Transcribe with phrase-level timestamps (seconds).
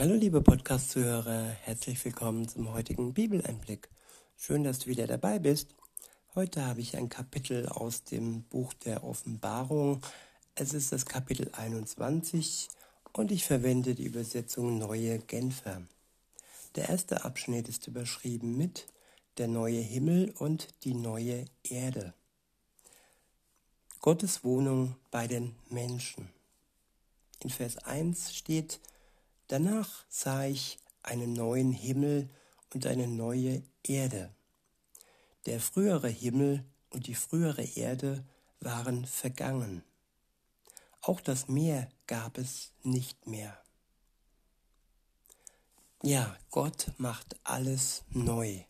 [0.00, 3.88] Hallo liebe Podcast-Zuhörer, herzlich willkommen zum heutigen Bibeleinblick.
[4.36, 5.74] Schön, dass du wieder dabei bist.
[6.36, 10.00] Heute habe ich ein Kapitel aus dem Buch der Offenbarung.
[10.54, 12.68] Es ist das Kapitel 21
[13.12, 15.82] und ich verwende die Übersetzung Neue Genfer.
[16.76, 18.86] Der erste Abschnitt ist überschrieben mit
[19.36, 22.14] Der neue Himmel und die neue Erde.
[24.00, 26.30] Gottes Wohnung bei den Menschen.
[27.42, 28.78] In Vers 1 steht,
[29.48, 32.28] Danach sah ich einen neuen Himmel
[32.74, 34.30] und eine neue Erde.
[35.46, 38.24] Der frühere Himmel und die frühere Erde
[38.60, 39.82] waren vergangen.
[41.00, 43.58] Auch das Meer gab es nicht mehr.
[46.02, 48.62] Ja, Gott macht alles neu.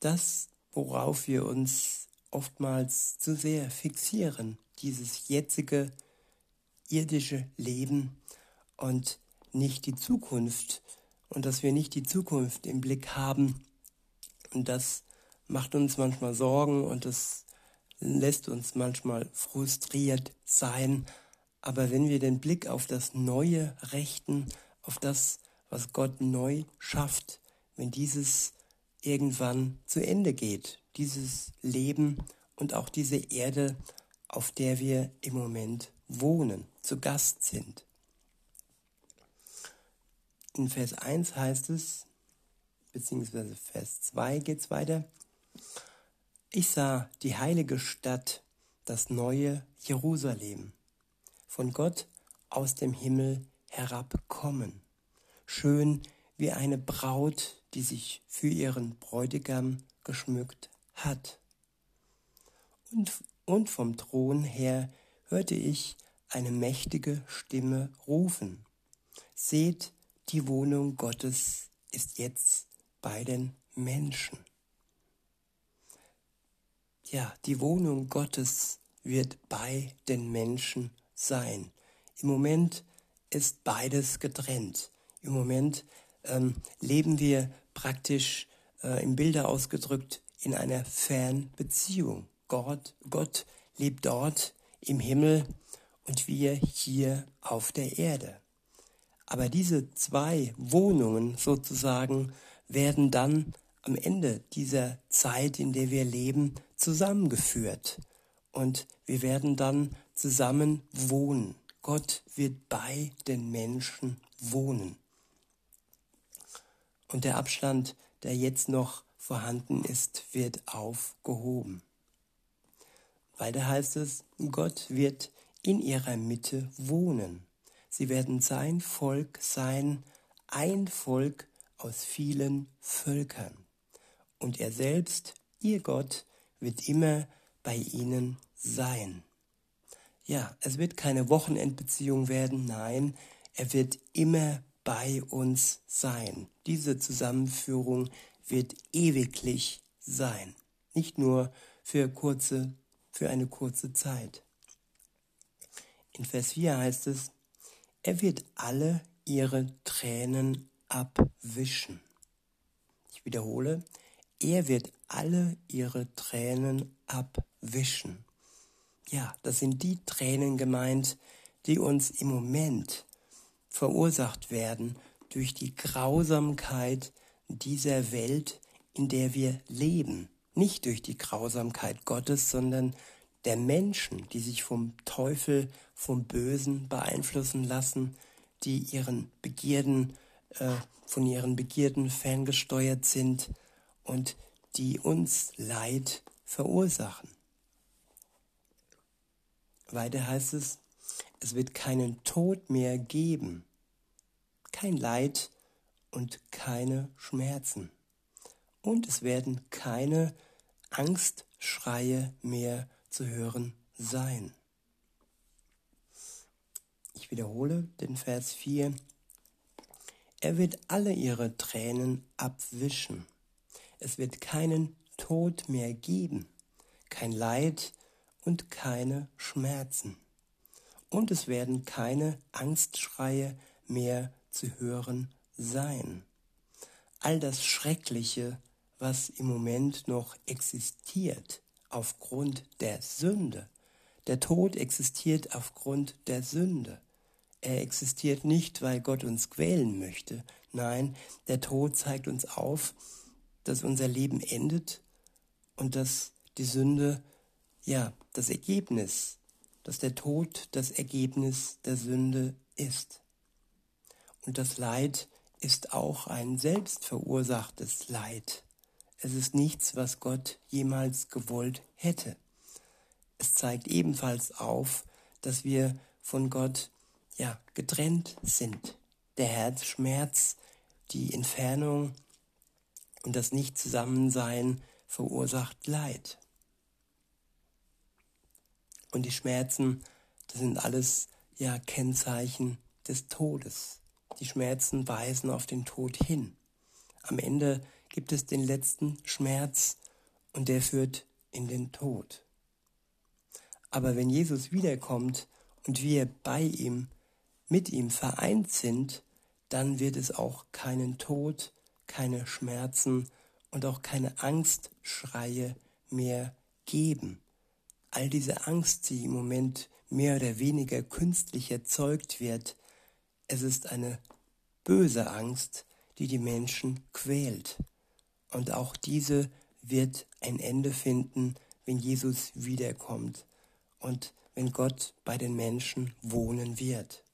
[0.00, 5.92] Das, worauf wir uns oftmals zu sehr fixieren, dieses jetzige
[6.90, 8.20] irdische Leben
[8.76, 9.18] und
[9.54, 10.82] nicht die Zukunft
[11.28, 13.62] und dass wir nicht die Zukunft im Blick haben.
[14.52, 15.04] Und das
[15.48, 17.44] macht uns manchmal Sorgen und das
[17.98, 21.06] lässt uns manchmal frustriert sein.
[21.60, 24.46] Aber wenn wir den Blick auf das Neue richten,
[24.82, 25.38] auf das,
[25.70, 27.40] was Gott neu schafft,
[27.76, 28.52] wenn dieses
[29.00, 32.18] irgendwann zu Ende geht, dieses Leben
[32.56, 33.76] und auch diese Erde,
[34.28, 37.86] auf der wir im Moment wohnen, zu Gast sind.
[40.56, 42.06] In Vers 1 heißt es,
[42.92, 45.04] beziehungsweise Vers 2 geht es weiter,
[46.50, 48.44] ich sah die heilige Stadt,
[48.84, 50.72] das neue Jerusalem,
[51.48, 52.06] von Gott
[52.50, 54.80] aus dem Himmel herabkommen,
[55.44, 56.02] schön
[56.36, 61.40] wie eine Braut, die sich für ihren Bräutigam geschmückt hat.
[62.92, 63.10] Und,
[63.44, 64.88] und vom Thron her
[65.28, 65.96] hörte ich
[66.28, 68.64] eine mächtige Stimme rufen.
[69.34, 69.92] Seht,
[70.30, 72.66] die Wohnung Gottes ist jetzt
[73.00, 74.38] bei den Menschen.
[77.04, 81.70] Ja, die Wohnung Gottes wird bei den Menschen sein.
[82.20, 82.84] Im Moment
[83.30, 84.90] ist beides getrennt.
[85.22, 85.84] Im Moment
[86.24, 88.48] ähm, leben wir praktisch
[88.82, 92.28] äh, im Bilder ausgedrückt in einer Fernbeziehung.
[92.48, 93.46] Gott, Gott
[93.76, 95.46] lebt dort im Himmel
[96.04, 98.40] und wir hier auf der Erde.
[99.26, 102.32] Aber diese zwei Wohnungen sozusagen
[102.68, 108.00] werden dann am Ende dieser Zeit, in der wir leben, zusammengeführt.
[108.52, 111.54] Und wir werden dann zusammen wohnen.
[111.82, 114.96] Gott wird bei den Menschen wohnen.
[117.08, 121.82] Und der Abstand, der jetzt noch vorhanden ist, wird aufgehoben.
[123.36, 125.30] Weiter heißt es, Gott wird
[125.62, 127.46] in ihrer Mitte wohnen.
[127.96, 130.02] Sie werden sein Volk sein,
[130.48, 131.46] ein Volk
[131.76, 133.56] aus vielen Völkern.
[134.40, 136.26] Und er selbst, ihr Gott,
[136.58, 137.28] wird immer
[137.62, 139.22] bei ihnen sein.
[140.24, 143.16] Ja, es wird keine Wochenendbeziehung werden, nein,
[143.54, 146.48] er wird immer bei uns sein.
[146.66, 148.10] Diese Zusammenführung
[148.48, 150.52] wird ewiglich sein,
[150.94, 151.52] nicht nur
[151.84, 152.72] für kurze,
[153.12, 154.42] für eine kurze Zeit.
[156.10, 157.30] In Vers 4 heißt es,
[158.04, 162.00] er wird alle ihre Tränen abwischen.
[163.12, 163.82] Ich wiederhole,
[164.38, 168.24] er wird alle ihre Tränen abwischen.
[169.08, 171.16] Ja, das sind die Tränen gemeint,
[171.66, 173.06] die uns im Moment
[173.70, 174.96] verursacht werden
[175.30, 177.12] durch die Grausamkeit
[177.48, 178.60] dieser Welt,
[178.92, 180.28] in der wir leben.
[180.54, 182.94] Nicht durch die Grausamkeit Gottes, sondern
[183.44, 188.16] der Menschen, die sich vom Teufel, vom Bösen beeinflussen lassen,
[188.62, 190.16] die ihren Begierden,
[190.50, 190.70] äh,
[191.06, 193.50] von ihren Begierden ferngesteuert sind
[194.02, 194.36] und
[194.76, 197.28] die uns Leid verursachen.
[199.90, 200.78] Weiter heißt es,
[201.40, 203.64] es wird keinen Tod mehr geben,
[204.72, 205.50] kein Leid
[206.10, 207.90] und keine Schmerzen.
[208.80, 210.34] Und es werden keine
[210.90, 214.52] Angstschreie mehr zu hören sein.
[217.12, 218.92] Ich wiederhole den Vers 4.
[220.40, 223.24] Er wird alle ihre Tränen abwischen.
[224.00, 226.48] Es wird keinen Tod mehr geben,
[227.08, 227.92] kein Leid
[228.44, 230.16] und keine Schmerzen.
[231.08, 233.56] Und es werden keine Angstschreie
[233.86, 236.24] mehr zu hören sein.
[237.20, 238.60] All das Schreckliche,
[238.98, 241.63] was im Moment noch existiert,
[241.94, 243.68] aufgrund der Sünde.
[244.26, 247.00] Der Tod existiert aufgrund der Sünde.
[247.60, 250.44] er existiert nicht, weil Gott uns quälen möchte.
[250.72, 251.16] Nein,
[251.48, 252.94] der Tod zeigt uns auf,
[253.64, 255.00] dass unser Leben endet
[255.76, 257.22] und dass die Sünde,
[257.84, 259.38] ja, das Ergebnis,
[259.82, 263.22] dass der Tod das Ergebnis der Sünde ist.
[264.46, 265.28] Und das Leid
[265.60, 268.63] ist auch ein selbstverursachtes Leid.
[269.24, 272.36] Es ist nichts, was Gott jemals gewollt hätte.
[273.38, 275.06] Es zeigt ebenfalls auf,
[275.40, 276.90] dass wir von Gott
[277.38, 278.98] ja getrennt sind.
[279.38, 280.56] Der Herzschmerz,
[281.12, 282.12] die Entfernung
[283.22, 286.36] und das Nicht-Zusammensein verursacht Leid.
[289.12, 290.04] Und die Schmerzen,
[290.48, 292.76] das sind alles ja Kennzeichen
[293.08, 294.00] des Todes.
[294.40, 296.54] Die Schmerzen weisen auf den Tod hin.
[297.22, 297.80] Am Ende
[298.14, 299.98] gibt es den letzten Schmerz
[300.52, 302.44] und der führt in den Tod.
[303.90, 305.48] Aber wenn Jesus wiederkommt
[305.84, 307.08] und wir bei ihm,
[307.68, 309.24] mit ihm vereint sind,
[309.68, 311.72] dann wird es auch keinen Tod,
[312.06, 313.28] keine Schmerzen
[313.72, 315.74] und auch keine Angstschreie
[316.08, 316.54] mehr
[316.86, 317.42] geben.
[318.12, 322.76] All diese Angst, die im Moment mehr oder weniger künstlich erzeugt wird,
[323.48, 324.20] es ist eine
[324.84, 325.84] böse Angst,
[326.18, 327.76] die die Menschen quält.
[328.54, 329.50] Und auch diese
[329.82, 331.56] wird ein Ende finden,
[331.86, 333.46] wenn Jesus wiederkommt
[333.98, 337.24] und wenn Gott bei den Menschen wohnen wird.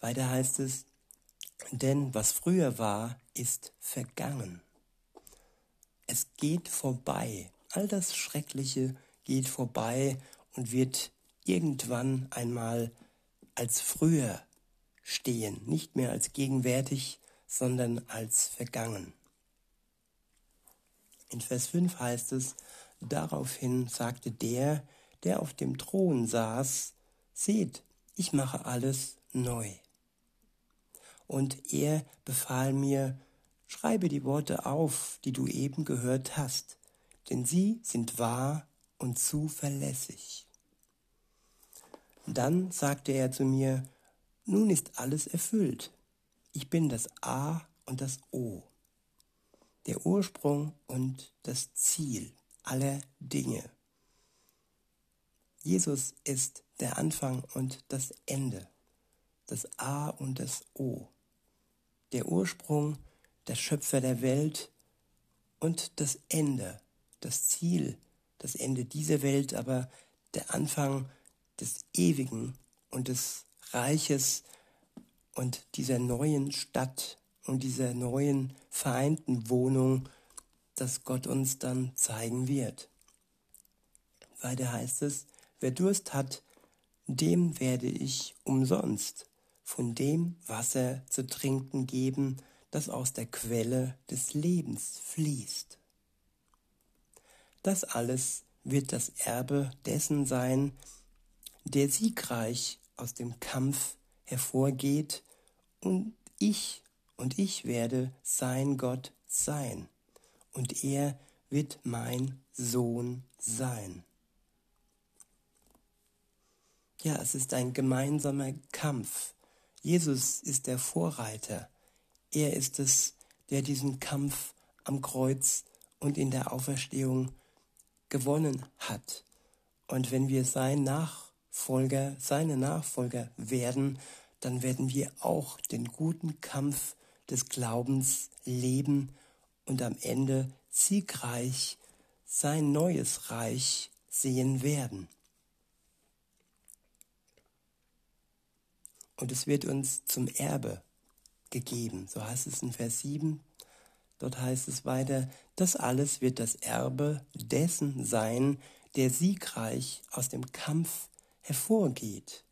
[0.00, 0.84] Weiter heißt es,
[1.70, 4.60] denn was früher war, ist vergangen.
[6.06, 7.50] Es geht vorbei.
[7.70, 10.18] All das Schreckliche geht vorbei
[10.54, 11.12] und wird
[11.46, 12.92] irgendwann einmal
[13.54, 14.42] als früher
[15.02, 17.20] stehen, nicht mehr als gegenwärtig,
[17.50, 19.12] sondern als vergangen.
[21.30, 22.54] In Vers 5 heißt es,
[23.00, 24.84] daraufhin sagte der,
[25.24, 26.92] der auf dem Thron saß,
[27.34, 27.82] seht,
[28.14, 29.68] ich mache alles neu.
[31.26, 33.18] Und er befahl mir,
[33.66, 36.78] schreibe die Worte auf, die du eben gehört hast,
[37.30, 38.66] denn sie sind wahr
[38.98, 40.46] und zuverlässig.
[42.26, 43.82] Dann sagte er zu mir,
[44.44, 45.90] nun ist alles erfüllt.
[46.52, 48.62] Ich bin das A und das O,
[49.86, 52.32] der Ursprung und das Ziel
[52.62, 53.70] aller Dinge.
[55.62, 58.68] Jesus ist der Anfang und das Ende,
[59.46, 61.08] das A und das O,
[62.12, 62.98] der Ursprung,
[63.46, 64.70] der Schöpfer der Welt
[65.60, 66.80] und das Ende,
[67.20, 67.98] das Ziel,
[68.38, 69.90] das Ende dieser Welt, aber
[70.34, 71.08] der Anfang
[71.60, 72.58] des Ewigen
[72.90, 74.42] und des Reiches
[75.34, 80.08] und dieser neuen Stadt und dieser neuen vereinten Wohnung,
[80.74, 82.88] das Gott uns dann zeigen wird.
[84.40, 85.26] Weiter heißt es,
[85.60, 86.42] wer Durst hat,
[87.06, 89.28] dem werde ich umsonst
[89.62, 92.38] von dem Wasser zu trinken geben,
[92.70, 95.78] das aus der Quelle des Lebens fließt.
[97.62, 100.72] Das alles wird das Erbe dessen sein,
[101.64, 103.96] der siegreich aus dem Kampf
[104.30, 105.22] hervorgeht
[105.80, 106.82] und ich
[107.16, 109.88] und ich werde sein Gott sein
[110.52, 111.18] und er
[111.50, 114.04] wird mein Sohn sein.
[117.02, 119.34] Ja, es ist ein gemeinsamer Kampf.
[119.82, 121.68] Jesus ist der Vorreiter.
[122.30, 123.14] Er ist es,
[123.48, 125.64] der diesen Kampf am Kreuz
[125.98, 127.32] und in der Auferstehung
[128.10, 129.24] gewonnen hat.
[129.86, 130.84] Und wenn wir sein
[131.60, 133.98] Nachfolger, seine Nachfolger werden,
[134.40, 136.96] dann werden wir auch den guten Kampf
[137.28, 139.10] des Glaubens leben
[139.66, 141.76] und am Ende siegreich
[142.24, 145.06] sein neues Reich sehen werden.
[149.16, 150.80] Und es wird uns zum Erbe
[151.50, 153.38] gegeben, so heißt es in Vers 7.
[154.18, 158.58] Dort heißt es weiter, das alles wird das Erbe dessen sein,
[158.96, 161.09] der siegreich aus dem Kampf
[161.50, 162.44] hervorgeht.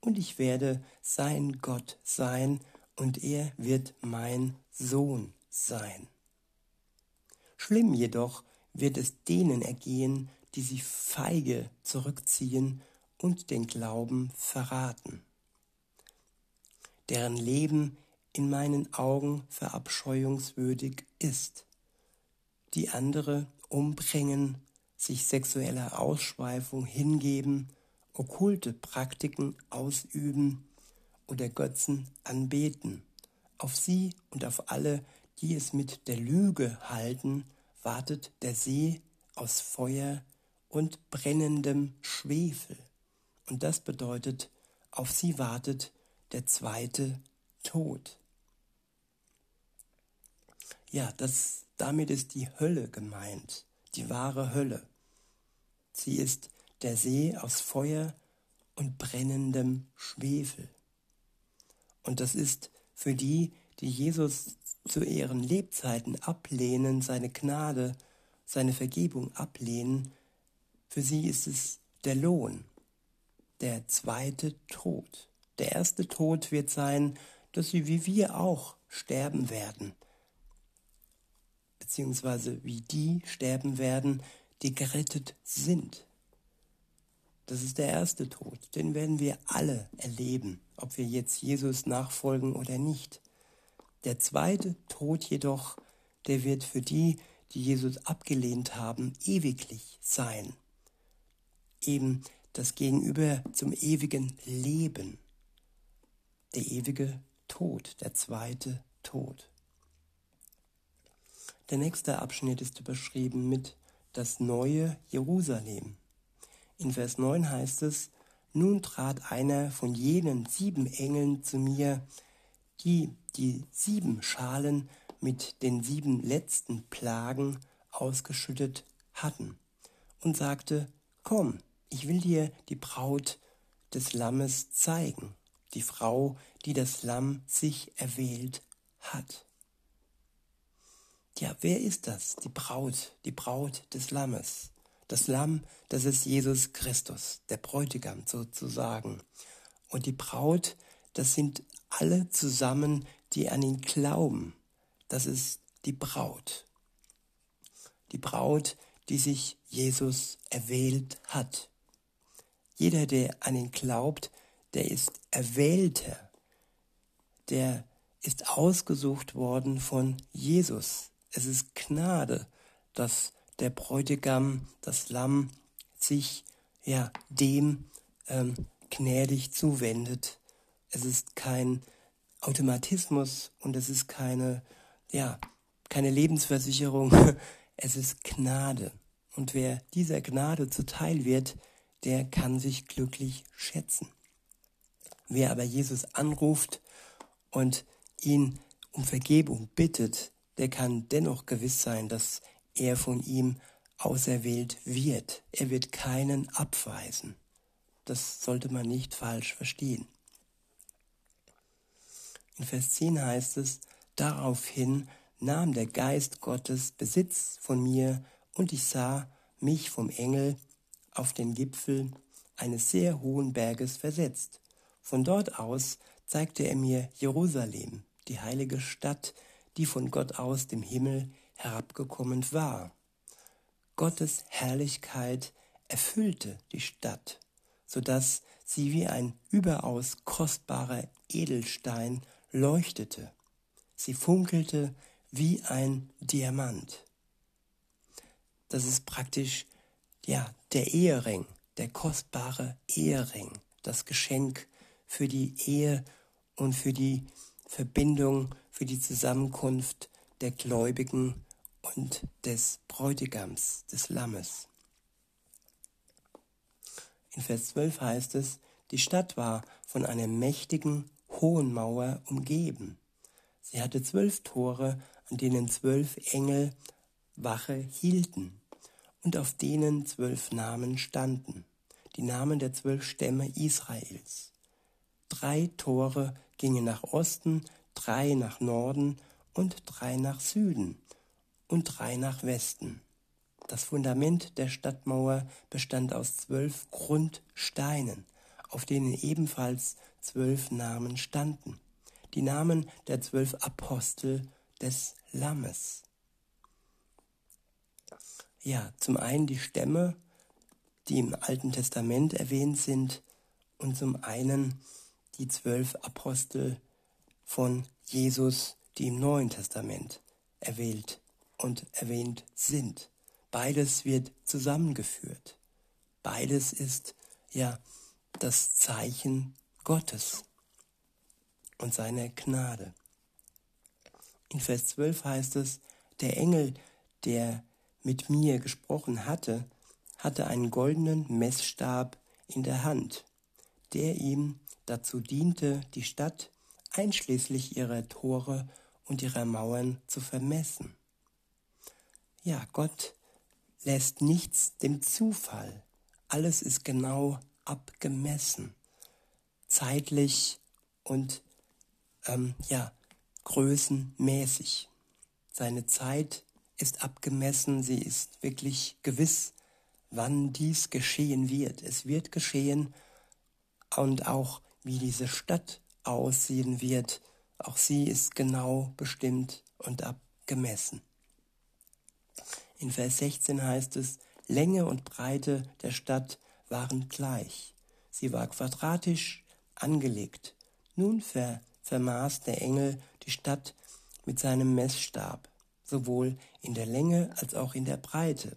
[0.00, 2.60] Und ich werde sein Gott sein
[2.96, 6.08] und er wird mein Sohn sein.
[7.58, 8.42] Schlimm jedoch
[8.72, 12.80] wird es denen ergehen, die sich feige zurückziehen
[13.18, 15.22] und den Glauben verraten,
[17.10, 17.98] deren Leben
[18.32, 21.66] in meinen Augen verabscheuungswürdig ist,
[22.72, 24.56] die andere umbringen,
[24.96, 27.68] sich sexueller Ausschweifung hingeben
[28.12, 30.64] okkulte Praktiken ausüben
[31.26, 33.02] oder Götzen anbeten.
[33.58, 35.04] Auf sie und auf alle,
[35.40, 37.44] die es mit der Lüge halten,
[37.82, 39.00] wartet der See
[39.34, 40.22] aus Feuer
[40.68, 42.76] und brennendem Schwefel.
[43.48, 44.50] Und das bedeutet
[44.90, 45.92] auf sie wartet
[46.32, 47.20] der zweite
[47.62, 48.18] Tod.
[50.90, 53.64] Ja, das, damit ist die Hölle gemeint,
[53.94, 54.86] die wahre Hölle.
[55.92, 56.50] Sie ist
[56.82, 58.14] der See aus Feuer
[58.74, 60.68] und brennendem Schwefel.
[62.02, 64.56] Und das ist für die, die Jesus
[64.88, 67.92] zu ihren Lebzeiten ablehnen, seine Gnade,
[68.46, 70.12] seine Vergebung ablehnen,
[70.88, 72.64] für sie ist es der Lohn,
[73.60, 75.28] der zweite Tod.
[75.58, 77.16] Der erste Tod wird sein,
[77.52, 79.92] dass sie wie wir auch sterben werden,
[81.78, 84.22] beziehungsweise wie die sterben werden,
[84.62, 86.06] die gerettet sind.
[87.50, 92.52] Das ist der erste Tod, den werden wir alle erleben, ob wir jetzt Jesus nachfolgen
[92.52, 93.20] oder nicht.
[94.04, 95.76] Der zweite Tod jedoch,
[96.28, 97.16] der wird für die,
[97.50, 100.54] die Jesus abgelehnt haben, ewiglich sein.
[101.80, 105.18] Eben das Gegenüber zum ewigen Leben.
[106.54, 109.50] Der ewige Tod, der zweite Tod.
[111.70, 113.76] Der nächste Abschnitt ist überschrieben mit
[114.12, 115.96] das neue Jerusalem.
[116.80, 118.08] In Vers 9 heißt es,
[118.54, 122.00] nun trat einer von jenen sieben Engeln zu mir,
[122.82, 124.88] die die sieben Schalen
[125.20, 127.58] mit den sieben letzten Plagen
[127.90, 129.58] ausgeschüttet hatten,
[130.22, 130.88] und sagte,
[131.22, 131.58] Komm,
[131.90, 133.38] ich will dir die Braut
[133.92, 135.34] des Lammes zeigen,
[135.74, 138.62] die Frau, die das Lamm sich erwählt
[139.00, 139.44] hat.
[141.38, 142.36] Ja, wer ist das?
[142.36, 144.70] Die Braut, die Braut des Lammes.
[145.10, 149.20] Das Lamm, das ist Jesus Christus, der Bräutigam sozusagen.
[149.88, 150.76] Und die Braut,
[151.14, 154.54] das sind alle zusammen, die an ihn glauben.
[155.08, 156.64] Das ist die Braut.
[158.12, 158.76] Die Braut,
[159.08, 161.70] die sich Jesus erwählt hat.
[162.76, 164.30] Jeder, der an ihn glaubt,
[164.74, 166.30] der ist Erwählter.
[167.48, 167.82] Der
[168.22, 171.10] ist ausgesucht worden von Jesus.
[171.32, 172.46] Es ist Gnade,
[172.94, 175.50] dass der Bräutigam, das Lamm,
[175.98, 176.44] sich
[176.84, 177.90] ja dem
[178.28, 178.54] ähm,
[178.90, 180.40] gnädig zuwendet
[180.90, 181.82] es ist kein
[182.40, 184.62] Automatismus und es ist keine,
[185.10, 185.38] ja,
[185.88, 187.12] keine Lebensversicherung.
[187.82, 188.92] Es ist Gnade.
[189.34, 191.56] Und wer dieser Gnade zuteil wird,
[192.04, 194.06] der kann sich glücklich schätzen.
[195.30, 196.82] Wer aber Jesus anruft
[197.50, 197.86] und
[198.20, 198.58] ihn
[198.92, 202.42] um Vergebung bittet, der kann dennoch gewiss sein, dass
[202.74, 203.56] er von ihm
[203.98, 205.42] auserwählt wird.
[205.52, 207.36] Er wird keinen abweisen.
[208.04, 210.08] Das sollte man nicht falsch verstehen.
[212.56, 213.80] In Vers 10 heißt es,
[214.16, 215.08] daraufhin
[215.38, 218.24] nahm der Geist Gottes Besitz von mir
[218.54, 220.56] und ich sah mich vom Engel
[221.12, 222.10] auf den Gipfel
[222.56, 224.60] eines sehr hohen Berges versetzt.
[225.00, 229.34] Von dort aus zeigte er mir Jerusalem, die heilige Stadt,
[229.76, 231.30] die von Gott aus dem Himmel
[231.62, 232.90] herabgekommen war.
[233.96, 235.52] Gottes Herrlichkeit
[235.88, 237.38] erfüllte die Stadt,
[237.86, 243.32] so dass sie wie ein überaus kostbarer Edelstein leuchtete.
[243.96, 244.94] Sie funkelte
[245.30, 247.04] wie ein Diamant.
[248.68, 249.66] Das ist praktisch
[250.24, 253.50] ja der Ehering, der kostbare Ehering,
[253.82, 254.66] das Geschenk
[255.06, 256.04] für die Ehe
[256.56, 257.26] und für die
[257.66, 260.08] Verbindung, für die Zusammenkunft
[260.40, 261.44] der Gläubigen
[261.82, 264.68] und des Bräutigams, des Lammes.
[267.34, 268.58] In Vers 12 heißt es,
[268.90, 272.98] die Stadt war von einer mächtigen hohen Mauer umgeben.
[273.62, 276.72] Sie hatte zwölf Tore, an denen zwölf Engel
[277.36, 278.60] Wache hielten
[279.22, 281.64] und auf denen zwölf Namen standen,
[282.16, 284.50] die Namen der zwölf Stämme Israels.
[285.28, 289.18] Drei Tore gingen nach Osten, drei nach Norden
[289.54, 291.00] und drei nach Süden
[291.70, 293.00] und drei nach Westen.
[293.68, 298.26] Das Fundament der Stadtmauer bestand aus zwölf Grundsteinen,
[298.68, 301.78] auf denen ebenfalls zwölf Namen standen.
[302.34, 304.42] Die Namen der zwölf Apostel
[304.80, 306.02] des Lammes.
[308.62, 310.16] Ja, zum einen die Stämme,
[311.08, 313.22] die im Alten Testament erwähnt sind,
[313.78, 314.78] und zum einen
[315.38, 316.78] die zwölf Apostel
[317.44, 320.20] von Jesus, die im Neuen Testament
[320.58, 321.20] erwählt
[321.62, 323.10] und erwähnt sind.
[323.50, 325.58] Beides wird zusammengeführt.
[326.22, 327.14] Beides ist
[327.50, 327.78] ja
[328.38, 330.44] das Zeichen Gottes
[331.78, 332.94] und seiner Gnade.
[334.50, 335.80] In Vers 12 heißt es,
[336.20, 336.74] der Engel,
[337.24, 337.64] der
[338.02, 339.64] mit mir gesprochen hatte,
[340.18, 343.24] hatte einen goldenen Messstab in der Hand,
[343.92, 346.50] der ihm dazu diente, die Stadt
[346.92, 348.68] einschließlich ihrer Tore
[349.04, 350.94] und ihrer Mauern zu vermessen.
[352.42, 353.14] Ja, Gott
[353.82, 355.82] lässt nichts dem Zufall.
[356.28, 358.74] Alles ist genau abgemessen,
[359.66, 360.58] zeitlich
[361.02, 361.42] und
[362.24, 362.92] ähm, ja,
[363.44, 364.88] größenmäßig.
[365.50, 366.44] Seine Zeit
[366.78, 369.52] ist abgemessen, sie ist wirklich gewiss,
[370.10, 371.82] wann dies geschehen wird.
[371.82, 372.94] Es wird geschehen
[373.94, 377.20] und auch wie diese Stadt aussehen wird,
[377.58, 381.02] auch sie ist genau bestimmt und abgemessen.
[382.78, 387.74] In Vers 16 heißt es, Länge und Breite der Stadt waren gleich.
[388.10, 389.44] Sie war quadratisch
[389.74, 390.54] angelegt.
[390.96, 393.74] Nun ver vermaß der Engel die Stadt
[394.26, 395.48] mit seinem Messstab,
[395.84, 398.56] sowohl in der Länge als auch in der Breite,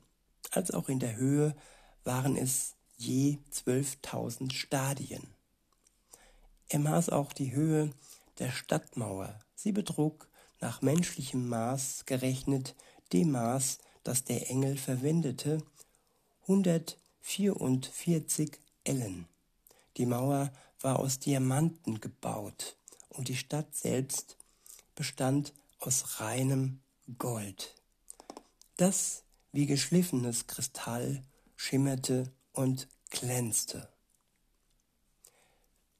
[0.51, 1.55] als auch in der Höhe
[2.03, 5.27] waren es je zwölftausend Stadien.
[6.69, 7.91] Er maß auch die Höhe
[8.39, 9.39] der Stadtmauer.
[9.55, 10.27] Sie betrug
[10.59, 12.75] nach menschlichem Maß gerechnet
[13.13, 15.63] dem Maß, das der Engel verwendete,
[16.43, 18.51] 144
[18.83, 19.27] Ellen.
[19.97, 20.51] Die Mauer
[20.81, 22.75] war aus Diamanten gebaut
[23.09, 24.37] und die Stadt selbst
[24.95, 26.81] bestand aus reinem
[27.17, 27.73] Gold,
[28.77, 31.21] das wie geschliffenes Kristall
[31.55, 33.87] schimmerte und glänzte.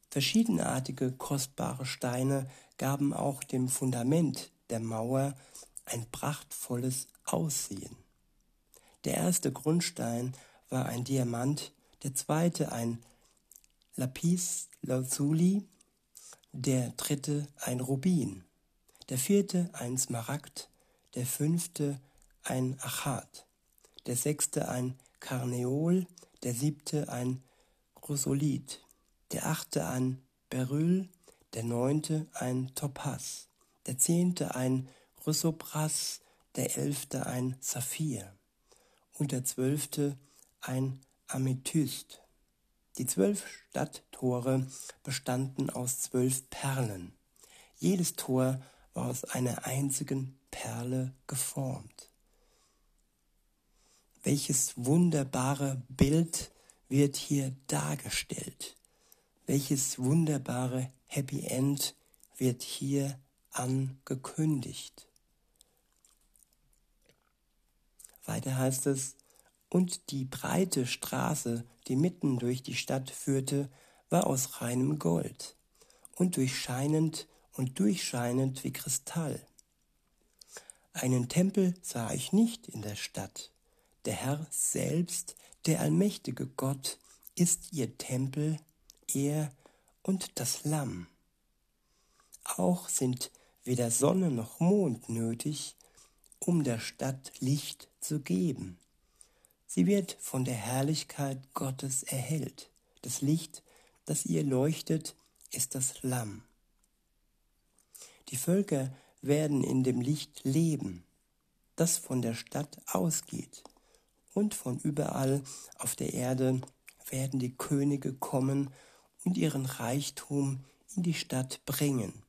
[0.10, 5.36] Verschiedenartige kostbare Steine gaben auch dem Fundament der Mauer
[5.86, 7.96] ein prachtvolles Aussehen.
[9.06, 10.34] Der erste Grundstein
[10.70, 11.74] war ein Diamant,
[12.04, 13.04] der zweite ein
[13.96, 15.68] Lapis Lazuli,
[16.52, 18.44] der dritte ein Rubin,
[19.10, 20.70] der vierte ein Smaragd,
[21.16, 22.00] der fünfte
[22.44, 23.46] ein Achat,
[24.06, 26.08] der sechste ein Karneol,
[26.44, 27.44] der siebte ein
[28.02, 28.82] Chrysolith,
[29.32, 31.10] der achte ein Beryl,
[31.54, 33.48] der neunte ein Topaz,
[33.86, 34.90] der zehnte ein
[35.24, 36.20] Chrysobras,
[36.58, 38.36] der elfte ein Saphir
[39.14, 40.18] und der zwölfte
[40.60, 42.22] ein Amethyst.
[42.98, 44.68] Die zwölf Stadttore
[45.02, 47.14] bestanden aus zwölf Perlen.
[47.78, 48.62] Jedes Tor
[48.94, 52.10] war aus einer einzigen Perle geformt.
[54.24, 56.52] Welches wunderbare Bild
[56.90, 58.76] wird hier dargestellt?
[59.46, 61.96] Welches wunderbare Happy End
[62.36, 63.18] wird hier
[63.52, 65.08] angekündigt?
[68.26, 69.16] Weiter heißt es,
[69.70, 73.70] und die breite Straße, die mitten durch die Stadt führte,
[74.10, 75.56] war aus reinem Gold
[76.16, 79.46] und durchscheinend und durchscheinend wie Kristall.
[80.94, 83.52] Einen Tempel sah ich nicht in der Stadt.
[84.06, 87.00] Der Herr selbst, der allmächtige Gott,
[87.36, 88.60] ist ihr Tempel,
[89.12, 89.52] er
[90.04, 91.08] und das Lamm.
[92.44, 93.32] Auch sind
[93.64, 95.76] weder Sonne noch Mond nötig,
[96.40, 98.78] um der Stadt Licht zu geben.
[99.68, 102.70] Sie wird von der Herrlichkeit Gottes erhellt.
[103.02, 103.64] Das Licht,
[104.06, 105.16] das ihr leuchtet,
[105.52, 106.44] ist das Lamm.
[108.30, 111.04] Die Völker werden in dem Licht leben,
[111.76, 113.64] das von der Stadt ausgeht.
[114.34, 115.44] Und von überall
[115.78, 116.62] auf der Erde
[117.10, 118.72] werden die Könige kommen
[119.24, 120.64] und ihren Reichtum
[120.96, 122.24] in die Stadt bringen.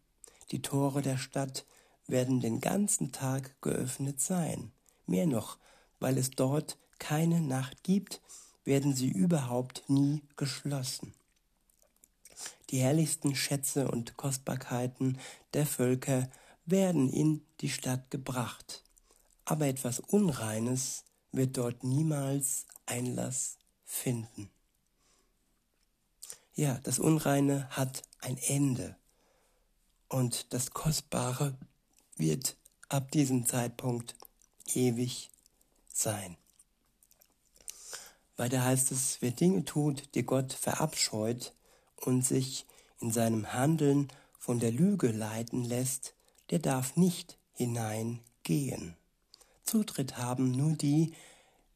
[0.51, 1.65] Die Tore der Stadt
[2.07, 4.73] werden den ganzen Tag geöffnet sein.
[5.07, 5.59] Mehr noch,
[6.05, 8.21] weil es dort keine Nacht gibt,
[8.67, 11.15] werden sie überhaupt nie geschlossen.
[12.69, 15.19] Die herrlichsten Schätze und Kostbarkeiten
[15.55, 16.31] der Völker
[16.67, 18.85] werden in die Stadt gebracht,
[19.47, 24.51] aber etwas Unreines wird dort niemals Einlass finden.
[26.55, 28.95] Ja, das Unreine hat ein Ende
[30.11, 31.57] und das Kostbare
[32.17, 32.59] wird
[32.91, 34.15] ab diesem Zeitpunkt
[34.67, 35.31] ewig
[35.97, 36.37] sein.
[38.37, 41.55] Weiter heißt es, wer Dinge tut, die Gott verabscheut
[41.97, 42.67] und sich
[43.01, 46.15] in seinem Handeln von der Lüge leiten lässt,
[46.51, 48.97] der darf nicht hineingehen.
[49.63, 51.15] Zutritt haben nur die,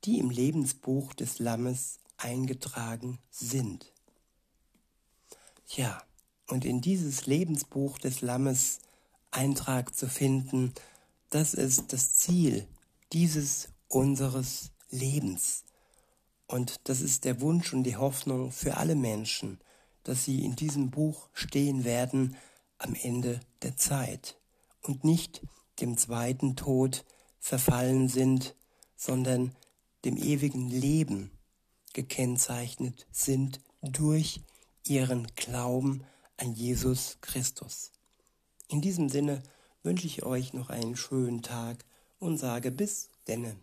[0.04, 3.92] die im Lebensbuch des Lammes eingetragen sind.
[5.68, 6.02] Ja,
[6.48, 8.81] und in dieses Lebensbuch des Lammes
[9.31, 10.72] Eintrag zu finden,
[11.31, 12.66] das ist das Ziel
[13.12, 15.64] dieses unseres Lebens.
[16.46, 19.61] Und das ist der Wunsch und die Hoffnung für alle Menschen,
[20.05, 22.37] dass sie in diesem Buch stehen werden
[22.79, 24.38] am Ende der Zeit
[24.83, 25.42] und nicht
[25.81, 27.05] dem zweiten Tod
[27.38, 28.55] verfallen sind,
[28.96, 29.55] sondern
[30.05, 31.31] dem ewigen Leben
[31.92, 34.40] gekennzeichnet sind durch
[34.85, 36.05] ihren Glauben
[36.37, 37.92] an Jesus Christus.
[38.68, 39.42] In diesem Sinne
[39.83, 41.85] wünsche ich euch noch einen schönen Tag
[42.18, 43.57] und sage bis denne.